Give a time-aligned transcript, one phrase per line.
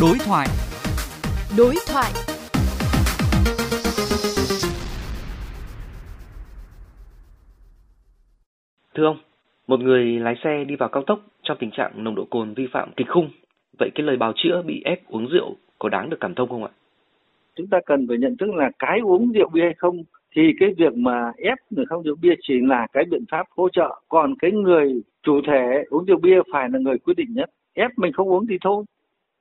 [0.00, 0.46] Đối thoại.
[1.58, 2.10] Đối thoại.
[8.94, 9.16] Thưa ông,
[9.66, 12.66] một người lái xe đi vào cao tốc trong tình trạng nồng độ cồn vi
[12.72, 13.30] phạm kịch khung.
[13.78, 16.64] Vậy cái lời bào chữa bị ép uống rượu có đáng được cảm thông không
[16.64, 16.70] ạ?
[17.56, 20.02] Chúng ta cần phải nhận thức là cái uống rượu bia hay không
[20.36, 23.68] thì cái việc mà ép người không rượu bia chỉ là cái biện pháp hỗ
[23.68, 24.00] trợ.
[24.08, 27.50] Còn cái người chủ thể uống rượu bia phải là người quyết định nhất.
[27.74, 28.84] Ép mình không uống thì thôi.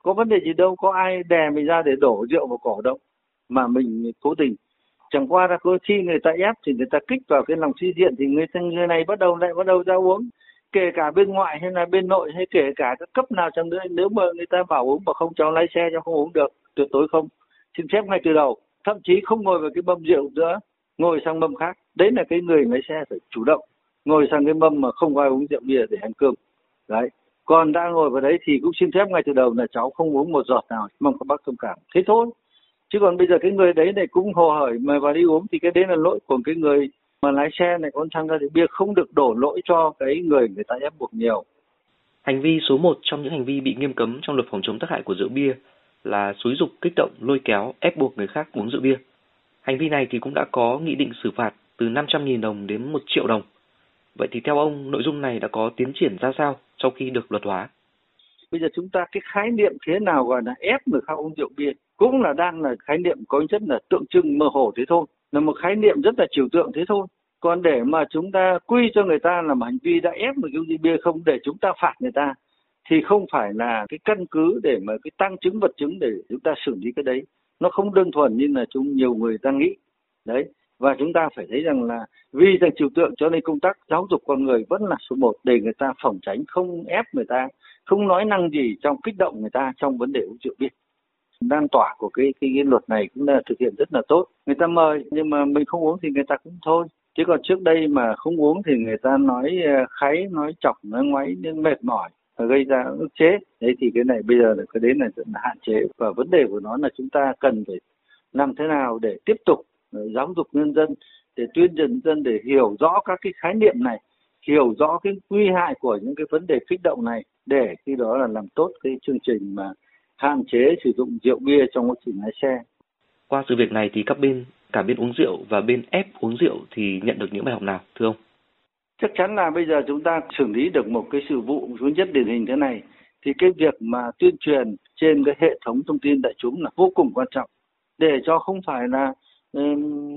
[0.03, 2.81] Có vấn đề gì đâu, có ai đè mình ra để đổ rượu vào cổ
[2.81, 2.97] đâu.
[3.49, 4.55] Mà mình cố tình.
[5.11, 7.93] Chẳng qua là khi người ta ép thì người ta kích vào cái lòng suy
[7.95, 10.29] diện thì người người này bắt đầu lại bắt đầu ra uống.
[10.71, 13.69] Kể cả bên ngoại hay là bên nội hay kể cả các cấp nào chẳng
[13.69, 16.33] nữa nếu mà người ta bảo uống mà không cho lái xe cho không uống
[16.33, 17.27] được tuyệt đối không.
[17.77, 20.59] Xin phép ngay từ đầu thậm chí không ngồi vào cái mâm rượu nữa
[20.97, 21.77] ngồi sang mâm khác.
[21.95, 23.61] Đấy là cái người lái xe phải chủ động
[24.05, 26.33] ngồi sang cái mâm mà không ai uống rượu bia để ăn cơm.
[26.87, 27.09] Đấy
[27.49, 30.17] còn đã ngồi vào đấy thì cũng xin phép ngay từ đầu là cháu không
[30.17, 32.27] uống một giọt nào mong các bác thông cảm thế thôi
[32.89, 35.45] chứ còn bây giờ cái người đấy này cũng hồ hởi mà vào đi uống
[35.51, 36.89] thì cái đấy là lỗi của cái người
[37.21, 40.21] mà lái xe này còn tham gia rượu bia không được đổ lỗi cho cái
[40.23, 41.43] người người ta ép buộc nhiều
[42.21, 44.79] Hành vi số một trong những hành vi bị nghiêm cấm trong luật phòng chống
[44.79, 45.53] tác hại của rượu bia
[46.03, 48.95] là xúi dục kích động lôi kéo ép buộc người khác uống rượu bia.
[49.61, 52.91] Hành vi này thì cũng đã có nghị định xử phạt từ 500.000 đồng đến
[52.91, 53.41] 1 triệu đồng.
[54.15, 57.09] Vậy thì theo ông, nội dung này đã có tiến triển ra sao sau khi
[57.09, 57.69] được luật hóa?
[58.51, 61.33] Bây giờ chúng ta, cái khái niệm thế nào gọi là ép người khác uống
[61.37, 64.71] rượu bia cũng là đang là khái niệm có chất là tượng trưng mơ hồ
[64.77, 67.07] thế thôi, là một khái niệm rất là trừu tượng thế thôi.
[67.39, 70.37] Còn để mà chúng ta quy cho người ta là một hành vi đã ép
[70.37, 72.33] người uống rượu bia không để chúng ta phạt người ta,
[72.89, 76.07] thì không phải là cái căn cứ để mà cái tăng chứng vật chứng để
[76.29, 77.21] chúng ta xử lý cái đấy.
[77.59, 79.75] Nó không đơn thuần như là chúng nhiều người ta nghĩ.
[80.25, 80.45] Đấy
[80.79, 83.77] và chúng ta phải thấy rằng là vì rằng trừu tượng cho nên công tác
[83.89, 87.05] giáo dục con người vẫn là số một để người ta phòng tránh không ép
[87.13, 87.47] người ta
[87.85, 90.67] không nói năng gì trong kích động người ta trong vấn đề uống rượu bia.
[91.49, 94.27] Lan tỏa của cái, cái cái luật này cũng là thực hiện rất là tốt.
[94.45, 96.87] Người ta mời nhưng mà mình không uống thì người ta cũng thôi.
[97.17, 100.75] Chứ còn trước đây mà không uống thì người ta nói ờ, kháy nói chọc
[100.83, 103.37] nói ngoáy nên mệt mỏi gây ra ức chế.
[103.61, 105.75] Đấy thì cái này bây giờ là cái đến là là hạn chế.
[105.97, 107.75] Và vấn đề của nó là chúng ta cần phải
[108.33, 109.59] làm thế nào để tiếp tục
[109.91, 110.89] giáo dục nhân dân
[111.35, 113.97] để tuyên truyền dân để hiểu rõ các cái khái niệm này
[114.47, 117.95] hiểu rõ cái nguy hại của những cái vấn đề kích động này để khi
[117.95, 119.71] đó là làm tốt cái chương trình mà
[120.17, 122.59] hạn chế sử dụng rượu bia trong quá trình lái xe.
[123.27, 126.35] Qua sự việc này thì các bên, cả bên uống rượu và bên ép uống
[126.39, 128.15] rượu thì nhận được những bài học nào thưa ông?
[129.01, 131.91] Chắc chắn là bây giờ chúng ta xử lý được một cái sự vụ duy
[131.91, 132.81] nhất điển hình thế này
[133.25, 136.69] thì cái việc mà tuyên truyền trên cái hệ thống thông tin đại chúng là
[136.75, 137.49] vô cùng quan trọng
[137.97, 139.13] để cho không phải là
[139.51, 139.61] Ừ,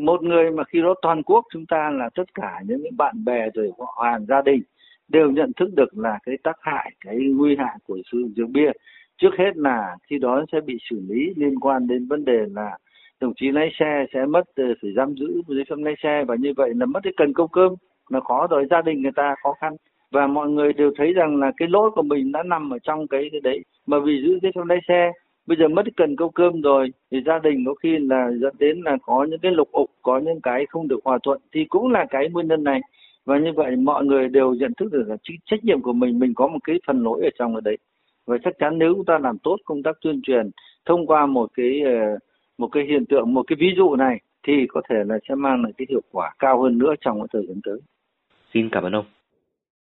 [0.00, 3.48] một người mà khi đó toàn quốc chúng ta là tất cả những bạn bè
[3.54, 4.62] rồi họ hàng gia đình
[5.09, 8.47] đều nhận thức được là cái tác hại, cái nguy hại của sử dụng rượu
[8.47, 8.70] bia.
[9.19, 12.78] Trước hết là khi đó sẽ bị xử lý liên quan đến vấn đề là
[13.20, 16.34] đồng chí lái xe sẽ mất ờ, phải giam giữ giấy phép lái xe và
[16.34, 17.72] như vậy là mất cái cần câu cơm
[18.09, 19.76] là khó rồi, gia đình người ta khó khăn.
[20.10, 23.09] Và mọi người đều thấy rằng là cái lỗi của mình đã nằm ở trong
[23.09, 23.60] cái cái đấy.
[23.87, 25.12] Mà vì giữ giấy phép lái xe
[25.47, 28.80] bây giờ mất cần câu cơm rồi, thì gia đình có khi là dẫn đến
[28.80, 31.92] là có những cái lục ục, có những cái không được hòa thuận, thì cũng
[31.92, 32.80] là cái nguyên nhân này
[33.25, 36.34] và như vậy mọi người đều nhận thức được là trách nhiệm của mình mình
[36.34, 37.76] có một cái phần lỗi ở trong ở đấy
[38.26, 40.50] và chắc chắn nếu chúng ta làm tốt công tác tuyên truyền
[40.84, 42.19] thông qua một cái ờ,
[42.58, 45.62] một cái hiện tượng, một cái ví dụ này, thì có thể là sẽ mang
[45.62, 47.78] lại cái hiệu quả cao hơn nữa trong cái thời gian tới.
[48.54, 49.04] Xin cảm ơn ông.